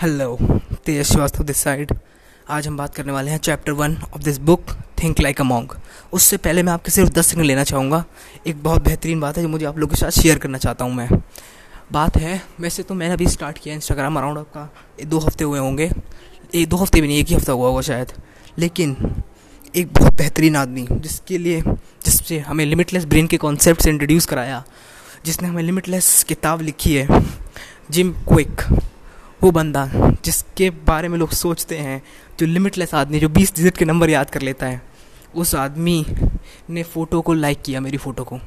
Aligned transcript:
Hello 0.00 0.36
Tej 0.86 1.06
Srivastava 1.06 1.44
this 1.44 1.56
side 1.56 1.92
आज 2.50 2.66
हम 2.68 2.76
बात 2.76 2.94
करने 2.94 3.12
वाले 3.12 3.30
हैं 3.30 3.38
chapter 3.38 3.72
one 3.72 3.96
of 4.14 4.22
this 4.22 4.38
book 4.40 4.70
think 5.02 5.20
like 5.20 5.40
a 5.40 5.44
monk 5.44 5.74
उससे 6.12 6.36
पहले 6.36 6.62
मैं 6.62 6.72
आपके 6.72 6.90
सिर्फ़ 6.90 7.10
दस 7.10 7.26
सेकंड 7.26 7.44
लेना 7.44 7.64
चाहूँगा। 7.64 8.04
एक 8.46 8.62
बहुत 8.62 8.84
बेहतरीन 8.84 9.20
बात 9.20 9.36
है 9.36 9.42
जो 9.42 9.48
मुझे 9.48 9.66
आप 9.66 9.78
लोगों 9.78 9.90
के 9.90 10.00
साथ 10.00 10.20
शेयर 10.20 10.38
करना 10.38 10.58
चाहता 10.58 10.84
हूँ 10.84 10.94
मैं। 10.94 11.08
बात 11.92 12.16
है, 12.16 12.42
वैसे 12.60 12.82
तो 12.82 12.94
मैंने 12.94 13.14
अभी 13.14 13.26
स्टार्ट 13.26 13.58
किया 13.58 13.74
इंस्टाग्राम 13.74 14.16
अराउंड 14.18 14.38
आपका 14.38 14.68
दो 15.04 15.18
हफ़्ते 15.18 15.44
हुए 15.44 15.58
होंगे। 15.58 15.90
एक 16.54 16.68
दो 16.68 16.76
हफ़्ते 16.76 17.00
भी 17.00 17.08
नहीं, 17.08 17.18
एक 17.18 17.26
ही 17.26 17.34
हफ़्ता 17.34 17.52
हुआ 17.52 17.68
होगा 17.68 17.80
शायद। 17.82 18.12
लेकिन 18.58 18.96
एक 19.74 19.92
बहुत 19.92 20.16
बेहतरीन 20.16 20.56
आदमी 20.56 20.86
जिसके 20.90 21.38
लिए, 21.38 21.60
जिससे 21.60 22.38
हमें 22.38 22.64
लिमिटलेस 22.66 23.04
ब्रेन 23.04 23.26
के 23.26 23.36
कॉन्सेप्ट 23.36 23.86
इंट्रोड्यूस 23.86 24.26
कराया, 24.26 24.64
जिसने 25.24 25.48
हमें 25.48 25.62
लिमिटलेस 25.62 26.22
किताब 26.28 26.62
लिखी 26.62 26.96
है 26.96 27.24
जिम 27.90 28.12
क्विक 28.28 28.62
वो 29.42 29.50
बंदा 29.50 29.88
जिसके 30.24 30.68
बारे 30.86 31.08
में 31.08 31.18
लोग 31.18 31.30
सोचते 31.32 31.76
हैं, 31.78 32.02
जो 32.38 32.46
लिमिटलेस 32.46 32.94
आदमी, 32.94 33.18
जो 33.20 33.28
बीस 33.28 33.54
डिजिट 33.56 33.76
के 33.76 33.84
नंबर 33.84 34.10
याद 34.10 34.30
कर 34.30 34.42
लेता 34.42 34.66
है, 34.66 34.80
उस 35.34 35.54
आदमी 35.54 36.04
ने 36.70 36.82
फ़ोटो 36.84 37.20
को 37.20 37.32
लाइक 37.34 37.62
किया, 37.62 37.80
मेरी 37.80 37.96
फ़ोटो 37.96 38.24
को। 38.24 38.38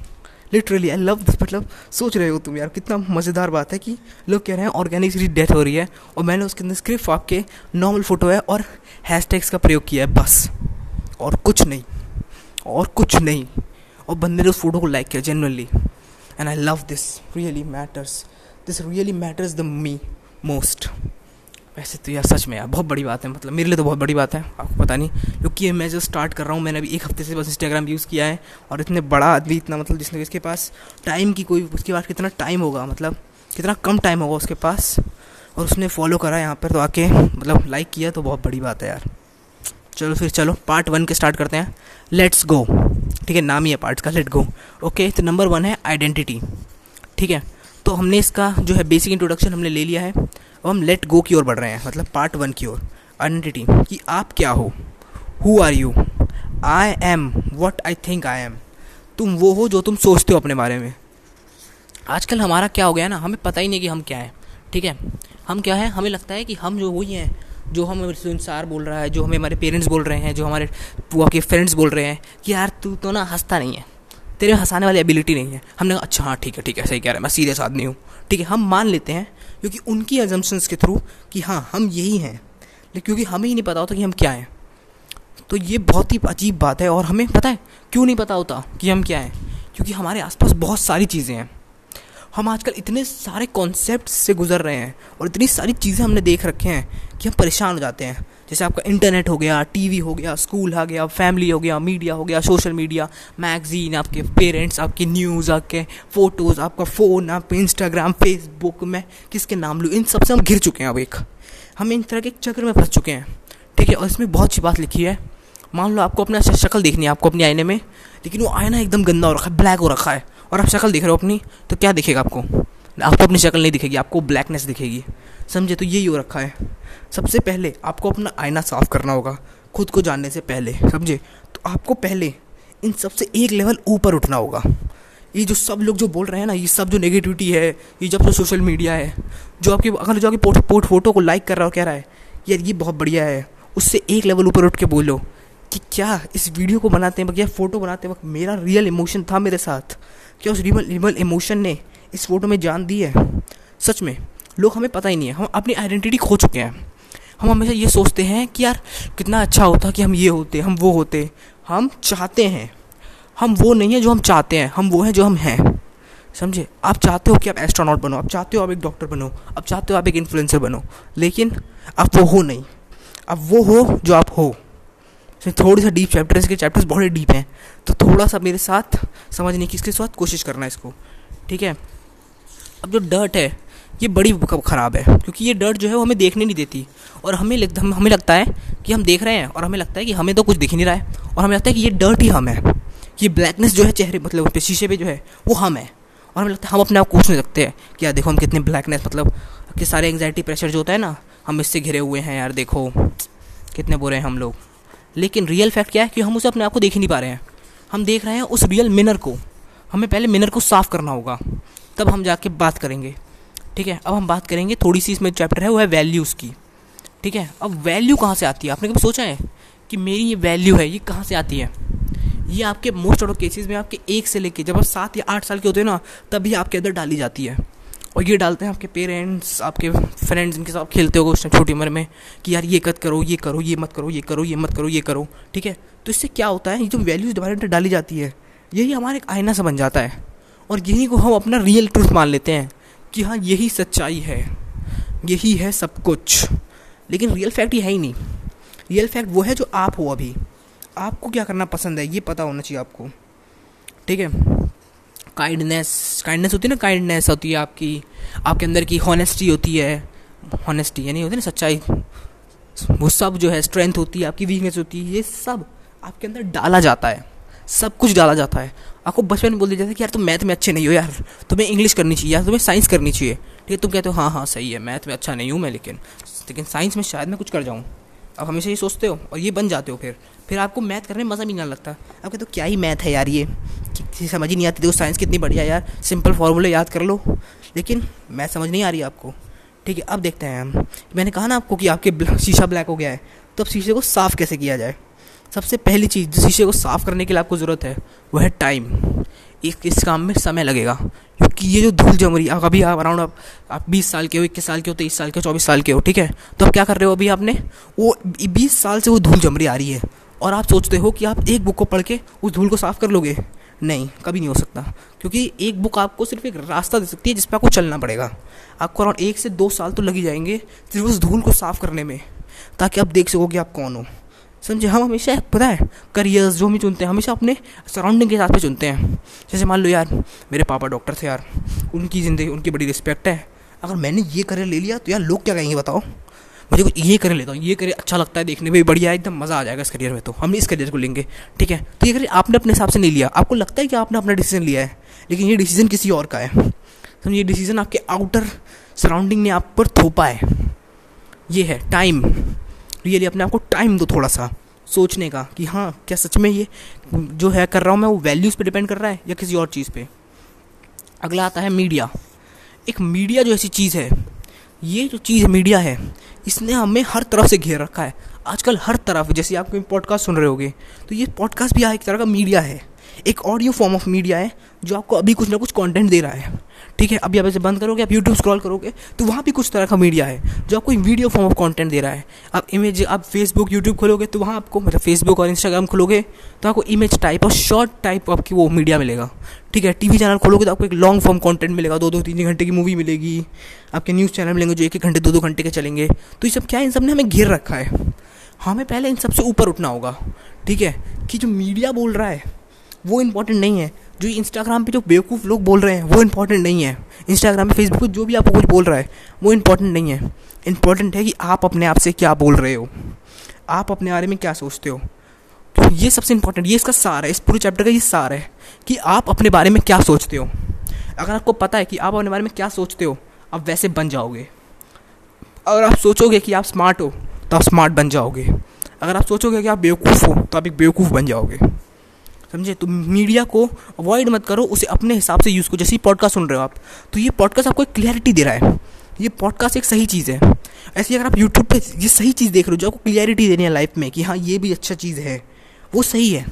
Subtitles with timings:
[0.54, 3.98] लिटरली आई लव दिस मतलब सोच रहे हो तुम यार, कितना मज़ेदार बात है कि
[4.30, 5.88] लोग कह रहे हैं ऑर्गेनिक सीरीज़ डेथ हो रही है,
[6.18, 7.44] और मैंने उसके अंदर स्क्रिप्ट आपके
[7.76, 8.64] नॉर्मल फ़ोटो है और
[9.06, 10.50] हैशटैग्स का प्रयोग किया है, बस।
[11.20, 11.84] और कुछ नहीं,
[12.68, 13.46] और कुछ नहीं।
[14.10, 15.68] और बंदे ने उस फ़ोटो को लाइक किया generally
[16.40, 17.06] and I love this
[17.38, 18.23] really matters
[18.68, 20.00] this really matters to me
[20.46, 20.88] most
[21.78, 23.98] वैसे तो यार सच में यार, बहुत बड़ी बात है मतलब मेरे लिए तो बहुत
[23.98, 26.88] बड़ी बात है, आपको पता नहीं। क्योंकि मैं जो स्टार्ट कर रहा हूँ, मैंने अभी
[26.88, 28.40] एक हफ़्ते से बस इंस्टाग्राम यूज़ किया है,
[28.72, 30.72] और इतने बड़ा आदमी, इतना मतलब जिसने इसके पास
[31.06, 33.16] टाइम की कोई, उसके पास कितना टाइम होगा मतलब
[33.52, 34.95] कितना कम टाइम होगा उसके पास,
[35.58, 38.84] और उसने फॉलो करा यहाँ पर तो आके मतलब लाइक किया तो बहुत बड़ी बात
[38.84, 39.10] है यार।
[39.98, 41.76] चलो फिर चलो पार्ट वन के स्टार्ट करते हैं।
[42.12, 42.64] लेट्स गो
[43.28, 44.45] ठीक है, नाम ही है पार्ट का लेट गो
[44.84, 46.39] ओके तो नंबर वन है आइडेंटिटी
[47.17, 47.42] ठीक है?
[47.86, 51.22] तो हमने इसका जो है बेसिक इंट्रोडक्शन हमने ले लिया है। अब हम लेट गो
[51.22, 52.81] की ओर बढ़ रहे हैं मतलब पार्ट वन की ओर।
[53.20, 54.72] आइडेंटिटी कि आप क्या हो?
[55.45, 55.94] Who are you
[56.66, 58.56] I am what I think I am
[59.17, 60.94] तुम वो हो जो तुम सोचते हो अपने बारे में।
[62.09, 64.31] आजकल हमारा क्या हो गया ना, हमें पता ही नहीं कि हम क्या हैं,
[64.73, 64.98] ठीक है?
[65.48, 65.88] हम क्या है?
[65.89, 67.36] हमें लगता है कि हम जो वही हैं,
[67.72, 70.70] जो हम इंसार बोल रहा है, जो हमें हमारे पेरेंट्स बोल रहे हैं, जो हमारे
[71.11, 73.86] पुआ के फ्रेंड्स बोल रहे हैं कि यार तू तो ना हंसता नहीं है।
[74.39, 77.00] तेरे हंसाने वाली एबिलिटी नहीं है। हमने कहा अच्छा हाँ ठीक है ठीक है, सही
[77.00, 77.95] कह रहा है, मैं सीरियस आदमी हूँ।
[78.30, 79.28] ठीक है, हम मान लेते हैं,
[79.62, 83.64] क्योंकि उनकी एजम्पन्स के थ्रू कि हाँ हम यही हैं। लेकिन क्योंकि हमें ही नहीं
[83.64, 84.48] पता होता कि हम क्या हैं।
[85.50, 87.59] तो ये बहुत ही अजीब बात है और हमें पता है,
[87.92, 89.32] क्यों नहीं पता होता कि हम क्या हैं?
[89.76, 91.50] क्योंकि हमारे आसपास बहुत सारी चीज़ें हैं।
[92.36, 96.45] हम आजकल इतने सारे कॉन्सेप्ट से गुजर रहे हैं और इतनी सारी चीज़ें हमने देख
[96.45, 100.14] रखे हैं कि हम परेशान हो जाते हैं। जैसे आपका इंटरनेट हो गया टीवी हो
[100.14, 103.08] गया स्कूल आ गया फैमिली हो गया मीडिया हो गया सोशल मीडिया
[103.39, 109.82] मैगजीन आपके पेरेंट्स आपकी न्यूज़ आपके फ़ोटोज़ आपका फ़ोन आप इंस्टाग्राम फेसबुक में किसके नाम
[109.82, 111.15] लूँ, इन सबसे हम घिर चुके हैं अब एक।
[111.80, 113.26] हम इन तरह के चक्र में फंस चुके हैं।
[113.77, 115.17] ठीक है, और इसमें बहुत सी बात लिखी है।
[115.76, 119.03] मान लो आपको अपना शक्ल देखनी है, आपको अपनी आईने में, लेकिन वो आईना एकदम
[119.03, 121.39] गंदा हो रखा है ब्लैक हो रखा है, और आप शक्ल देख रहे हो अपनी
[121.70, 122.43] तो क्या दिखेगा आपको?
[122.98, 125.03] आपको अपनी शक्ल नहीं दिखेगी, आपको ब्लैकनेस दिखेगी।
[125.53, 126.53] समझे तो यही हो रखा है।
[127.11, 129.38] सबसे पहले आपको अपना आईना साफ़ करना होगा,
[129.74, 131.19] खुद को जानने से पहले, समझे?
[131.56, 132.33] तो आपको पहले
[132.83, 134.62] इन सबसे एक लेवल ऊपर उठना होगा।
[135.36, 137.69] ये जो सब लोग जो बोल रहे हैं ना, ये सब जो नेगेटिविटी है,
[138.01, 139.13] ये जब जो सोशल मीडिया है,
[139.62, 141.94] जो आपके, अगर जो आपकी पोर्ट पोर्ट फ़ोटो को लाइक कर रहा हो कह रहा
[141.94, 142.06] है,
[142.50, 145.18] यार, ये बहुत बढ़िया है। उससे एक लेवल ऊपर उठ के बोलो
[145.71, 149.39] कि क्या इस वीडियो को बनाते वक्त या फ़ोटो बनाते वक्त मेरा रियल इमोशन था
[149.39, 149.97] मेरे साथ?
[150.41, 151.77] क्या उस रियल रियल इमोशन ने
[152.13, 153.13] इस फ़ोटो में जान दी है?
[153.80, 154.18] सच में
[154.59, 156.94] लोग हमें पता ही नहीं है। हम अपनी आइडेंटिटी खो चुके हैं।
[157.41, 158.81] हम हमेशा ये सोचते हैं कि यार,
[159.18, 161.31] कितना अच्छा होता कि हम ये होते, हम वो होते।
[161.68, 162.74] हम चाहते हैं।
[163.39, 165.81] हम वो नहीं है जो हम चाहते हैं। हम वो हैं जो हम हैं।
[166.36, 166.68] समझे?
[166.83, 169.65] आप चाहते हो कि आप एस्ट्रोनॉट बनो। आप चाहते हो आप एक डॉक्टर बनो। आप
[169.65, 170.83] चाहते हो आप एक इन्फ्लुएंसर बनो।
[171.18, 171.56] लेकिन
[172.00, 172.63] आप वो हो नहीं।
[173.30, 174.56] अब वो हो जो आप हो।
[175.47, 177.47] थोड़ी सा डीप चैप्टर इसके चैप्टर्स बहुत डीप हैं।
[177.88, 180.94] तो थोड़ा सा मेरे साथ समझने की इसके साथ कोशिश करना है इसको।
[181.50, 181.77] ठीक है?
[182.83, 183.59] अब जो डर्ट है
[184.03, 184.33] ये बड़ी
[184.68, 186.86] ख़राब है क्योंकि ये डर्ट जो है वो हमें देखने नहीं देती।
[187.25, 188.45] और हमें लग, हमें लगता है
[188.86, 190.86] कि हम देख रहे हैं और हमें लगता है कि हमें तो कुछ दिख नहीं
[190.86, 192.74] रहा है। और हमें लगता है कि ये डर्ट ही हम है।
[193.21, 195.89] ये ब्लैकनेस जो है चेहरे मतलब पे शीशे पे जो है वो हम है।
[196.36, 198.59] और हमें लगता है हम अपने आप नहीं सकते हैं कि यार देखो हम कितने
[198.59, 199.31] ब्लैकनेस मतलब
[199.80, 201.15] कि सारे एंगजाइटी प्रेशर जो होता है ना
[201.47, 202.91] हम इससे घिरे हुए हैं यार देखो।
[203.75, 204.56] कितने बुरे हैं हम लोग।
[205.18, 207.19] लेकिन रियल फैक्ट क्या है कि हम उसे अपने आप को देख ही नहीं पा
[207.19, 207.41] रहे हैं।
[207.91, 209.35] हम देख रहे हैं उस रियल मिनर को।
[209.91, 211.39] हमें पहले मिनर को साफ़ करना होगा।
[211.97, 213.15] तब हम जाके बात करेंगे।
[213.78, 214.00] ठीक है?
[214.06, 216.51] अब हम बात करेंगे थोड़ी सी इसमें चैप्टर है, वो है वैल्यूज़ की।
[217.24, 217.53] ठीक है?
[217.62, 218.71] अब वैल्यू कहाँ से आती है?
[218.71, 219.38] आपने कभी सोचा है
[219.89, 221.69] कि मेरी ये वैल्यू है, ये कहाँ से आती है?
[222.50, 225.45] ये आपके मोस्ट ऑफ़ केसेस में आपके एक से लेके, जब आप सात या आठ
[225.45, 226.00] साल के होते हैं ना,
[226.31, 227.57] तभी आपके अंदर डाली जाती है।
[228.18, 229.89] और ये डालते हैं आपके पेरेंट्स आपके
[230.25, 232.07] फ्रेंड्स इनके साथ खेलते हो उस छोटी उम्र में
[232.45, 234.88] कि यार ये कत करो, ये करो, ये मत करो, ये करो, ये मत करो,
[234.88, 235.77] ये करो, ठीक है?
[236.06, 236.81] तो इससे क्या होता है?
[236.81, 238.33] ये जो वैल्यूज़ डिवाइड डाली जाती है,
[238.74, 240.24] यही हमारा एक आईना से बन जाता है।
[240.71, 242.71] और यही को हम अपना रियल ट्रूथ मान लेते हैं।
[243.13, 244.57] कि हाँ यही सच्चाई है।
[245.25, 246.48] यही है सब कुछ।
[247.12, 248.13] लेकिन रियल फैक्ट ये है ही नहीं।
[248.92, 250.36] रियल फैक्ट वो है जो आप हो अभी।
[250.98, 253.10] आपको क्या करना पसंद है, ये पता होना चाहिए आपको।
[254.07, 254.30] ठीक है?
[255.38, 258.04] काइंडनेस काइंडनेस होती है ना काइंडनेस होती है आपकी।
[258.45, 260.09] आपके अंदर की हॉनेस्टी होती है।
[260.69, 261.81] ऑनेस्टी यानी होती है ना सच्चाई।
[262.92, 265.66] वो सब जो है स्ट्रेंथ होती है, आपकी वीकनेस होती है, ये सब
[266.04, 267.32] आपके अंदर डाला जाता है।
[267.69, 268.71] सब कुछ डाला जाता है।
[269.07, 270.94] आपको बचपन में बोल दिया जाता है कि यार तुम मैथ में अच्छे नहीं हो
[270.94, 274.15] यार, तुम्हें इंग्लिश करनी चाहिए यार, तुम्हें साइंस करनी चाहिए। ठीक है, तुम कहते हो
[274.15, 276.00] हाँ हाँ सही है, मैथ में अच्छा नहीं हूँ मैं लेकिन
[276.50, 277.83] लेकिन साइंस में शायद मैं कुछ कर जाऊँ।
[278.39, 280.15] अब हमेशा ये सोचते हो और ये बन जाते हो फिर।
[280.50, 283.04] फिर आपको मैथ करने में मज़ा भी नहीं लगता। आप कहते हो, क्या ही मैथ
[283.04, 283.45] है यार ये?
[283.45, 287.21] किसी समझ ही नहीं आती, देखो साइंस कितनी बढ़िया यार। सिंपल फार्मूले याद कर लो।
[287.75, 289.33] लेकिन मैथ समझ नहीं आ रही आपको।
[289.86, 290.86] ठीक है, अब देखते हैं हम।
[291.16, 293.19] मैंने कहा ना आपको कि आपके शीशा ब्लैक हो गया है
[293.57, 294.95] तो अब शीशे को साफ़ कैसे किया जाए?
[295.53, 297.95] सबसे पहली चीज़, जिस शीशे को साफ़ करने के लिए आपको ज़रूरत है
[298.33, 298.85] वो है टाइम
[299.63, 303.00] इस इस काम में समय लगेगा, क्योंकि ये जो धूल जम रही है अभी आप
[303.00, 303.35] अराउंड आप
[303.71, 305.81] आप बीस साल के हो, इक्कीस साल के हो, तेईस साल के हो, चौबीस साल
[305.81, 306.29] के हो, ठीक है?
[306.59, 307.53] तो आप क्या कर रहे हो अभी आपने?
[308.00, 310.01] वो बीस साल से वो धूल जम रही आ रही है,
[310.41, 312.99] और आप सोचते हो कि आप एक बुक को पढ़ के उस धूल को साफ़
[312.99, 313.35] कर लोगे?
[313.83, 314.81] नहीं, कभी नहीं हो सकता,
[315.21, 318.29] क्योंकि एक बुक आपको सिर्फ़ एक रास्ता दे सकती है जिस पर आपको चलना पड़ेगा।
[318.81, 320.57] आपको अराउंड एक से दो साल तो लग ही जाएँगे
[320.94, 322.19] सिर्फ़ उस धूल को साफ़ करने में,
[322.79, 324.06] ताकि आप देख सको कि आप कौन हो।
[324.63, 327.56] समझे, हम हमेशा, पता है करियर्स जो हम चुनते हैं, हमेशा अपने
[327.88, 329.13] सराउंडिंग के हिसाब से चुनते हैं।
[329.51, 330.13] जैसे मान लो यार,
[330.51, 331.44] मेरे पापा डॉक्टर थे यार,
[331.95, 333.45] उनकी ज़िंदगी, उनकी बड़ी रिस्पेक्ट है।
[333.83, 336.01] अगर मैंने ये करियर ले लिया तो यार लोग क्या कहेंगे बताओ?
[336.71, 339.10] मुझे कुछ ये करियर लेता हूँ, ये करियर अच्छा लगता है देखने में भी, बढ़िया
[339.12, 341.25] है, एकदम मज़ा आ जाएगा इस करियर में तो। हम इस करियर को लेंगे,
[341.59, 341.77] ठीक है?
[341.77, 344.33] तो ये करियर आपने अपने हिसाब से नहीं लिया। आपको लगता है कि आपने अपना
[344.33, 344.98] डिसीज़न लिया है,
[345.31, 348.48] लेकिन ये डिसीज़न किसी और का है। समझिए ये डिसीज़न आपके आउटर
[348.98, 350.39] सराउंडिंग ने आप पर थोपा है।
[351.51, 352.24] ये है टाइम
[353.05, 354.50] रियली अपने आप को टाइम दो थोड़ा सा
[354.88, 356.67] सोचने का कि हाँ क्या सच में ये
[357.13, 359.55] जो है कर रहा हूँ मैं, वो वैल्यूज़ पे डिपेंड कर रहा है या किसी
[359.55, 360.07] और चीज़ पे?
[361.21, 362.09] अगला आता है मीडिया
[362.89, 364.09] एक मीडिया जो ऐसी चीज़ है,
[364.83, 365.97] ये जो चीज़ मीडिया है,
[366.47, 368.13] इसने हमें हर तरफ़ से घेर रखा है।
[368.47, 370.73] आजकल हर तरफ़, जैसे आप कोई पॉडकास्ट सुन रहे होगे
[371.09, 372.81] तो ये पॉडकास्ट भी एक तरह का मीडिया है।
[373.27, 374.51] एक ऑडियो फॉर्म ऑफ़ मीडिया है,
[374.83, 376.62] जो आपको अभी कुछ ना कुछ कंटेंट दे रहा है।
[377.00, 377.18] ठीक है?
[377.18, 379.95] अभी आप इसे बंद करोगे, आप यूट्यूब स्क्रॉल करोगे तो वहाँ भी कुछ तरह का
[379.95, 382.24] मीडिया है, जो आपको वीडियो फॉर्म ऑफ़ कंटेंट दे रहा है।
[382.54, 386.21] आप इमेज आप फेसबुक यूट्यूब खोलोगे तो वहाँ आपको मतलब फेसबुक और इंस्टाग्राम खोलोगे
[386.62, 389.30] तो आपको इमेज टाइप और शॉर्ट टाइप आपकी वो मीडिया मिलेगा।
[389.74, 389.94] ठीक है?
[389.94, 392.66] टीवी चैनल खोलोगे तो आपको एक लॉन्ग फॉर्म कंटेंट मिलेगा। दो दो, तीन तीन घंटे
[392.66, 393.45] की मूवी मिलेगी।
[393.94, 396.50] आपके न्यूज़ चैनल मिलेंगे, जो एक एक घंटे, दो दो घंटे के चलेंगे। तो ये
[396.50, 396.86] सब क्या है?
[396.86, 398.13] इन सबने हमें घेर रखा है।
[398.63, 400.16] हमें पहले इन सबसे ऊपर उठना होगा।
[400.68, 400.95] ठीक है?
[401.31, 402.44] कि जो मीडिया बोल रहा है
[403.05, 403.91] वो इम्पोर्टेंट नहीं है।
[404.21, 406.97] जो इंस्टाग्राम पे जो बेवकूफ़ लोग बोल रहे हैं, वो इम्पोर्टेंट नहीं है।
[407.29, 409.09] इंस्टाग्राम पे फेसबुक जो भी आपको कुछ बोल रहा है,
[409.44, 410.31] वो इंपॉर्टेंट नहीं है।
[410.67, 412.88] इम्पोर्टेंट है कि आप अपने आप से क्या बोल रहे हो।
[413.69, 415.00] आप अपने बारे में क्या सोचते हो।
[415.75, 418.50] तो ये सबसे इम्पोर्टेंट ये इसका सार है। इस पूरे चैप्टर का ये सार है
[418.88, 420.49] कि आप अपने बारे में क्या सोचते हो।
[421.19, 423.17] अगर आपको पता है कि आप अपने बारे में क्या सोचते हो,
[423.53, 424.47] आप वैसे बन जाओगे।
[425.67, 427.13] अगर आप सोचोगे कि आप स्मार्ट हो
[427.51, 428.47] तो आप स्मार्ट बन जाओगे।
[429.01, 431.57] अगर आप सोचोगे कि आप बेवकूफ़ हो तो आप एक बेवकूफ़ बन जाओगे।
[432.53, 432.73] समझे?
[432.73, 433.65] तो मीडिया को
[434.00, 436.73] अवॉइड मत करो, उसे अपने हिसाब से यूज़ करो। जैसे पॉडकास्ट सुन रहे हो आप
[437.13, 438.79] तो ये पॉडकास्ट आपको एक क्लियरिटी दे रहा है।
[439.21, 440.53] ये पॉडकास्ट एक सही चीज़ है।
[440.97, 443.63] ऐसे अगर आप यूट्यूब पे ये सही चीज़ देख रहे हो, जो आपको क्लियरिटी देनी
[443.63, 445.44] है लाइफ में कि हाँ ये भी अच्छा चीज़ है,
[445.95, 446.45] वो सही है।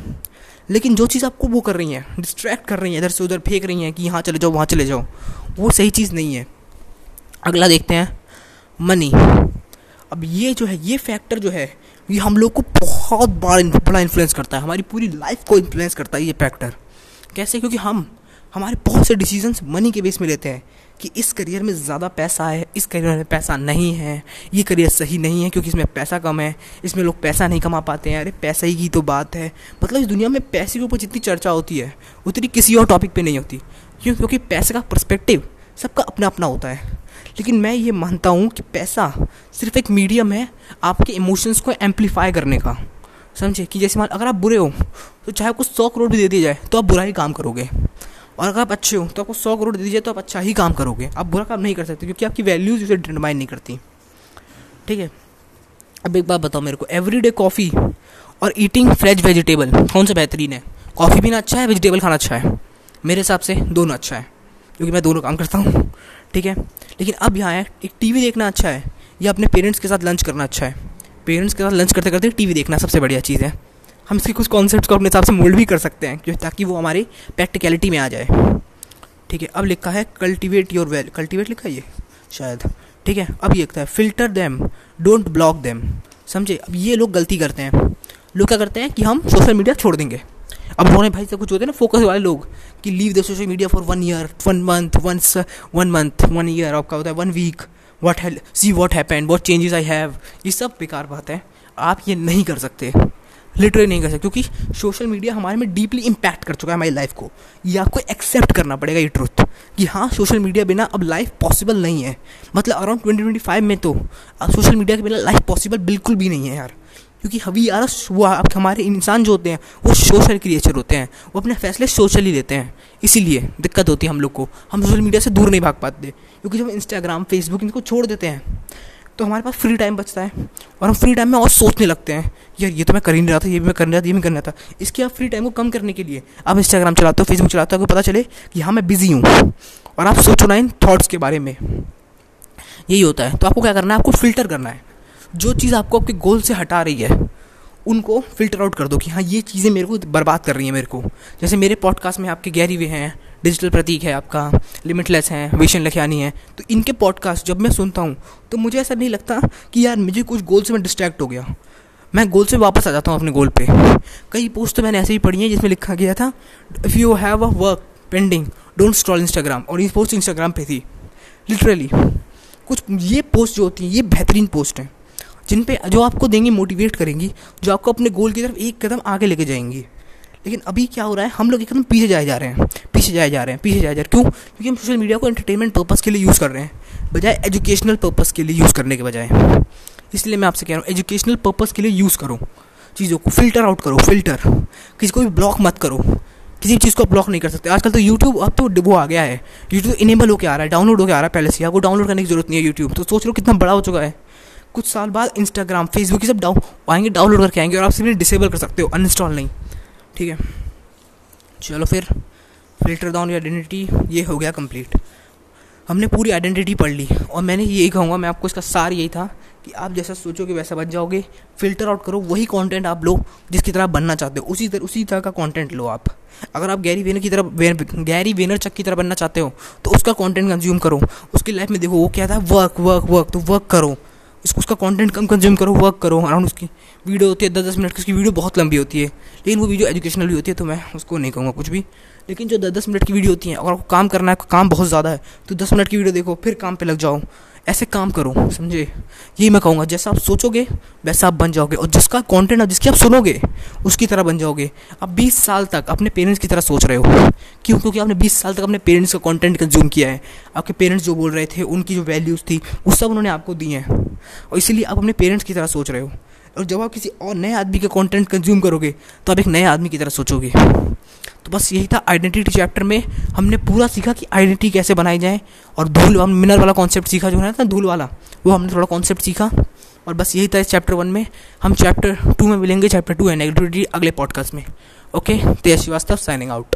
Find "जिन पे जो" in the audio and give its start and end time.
175.52-176.02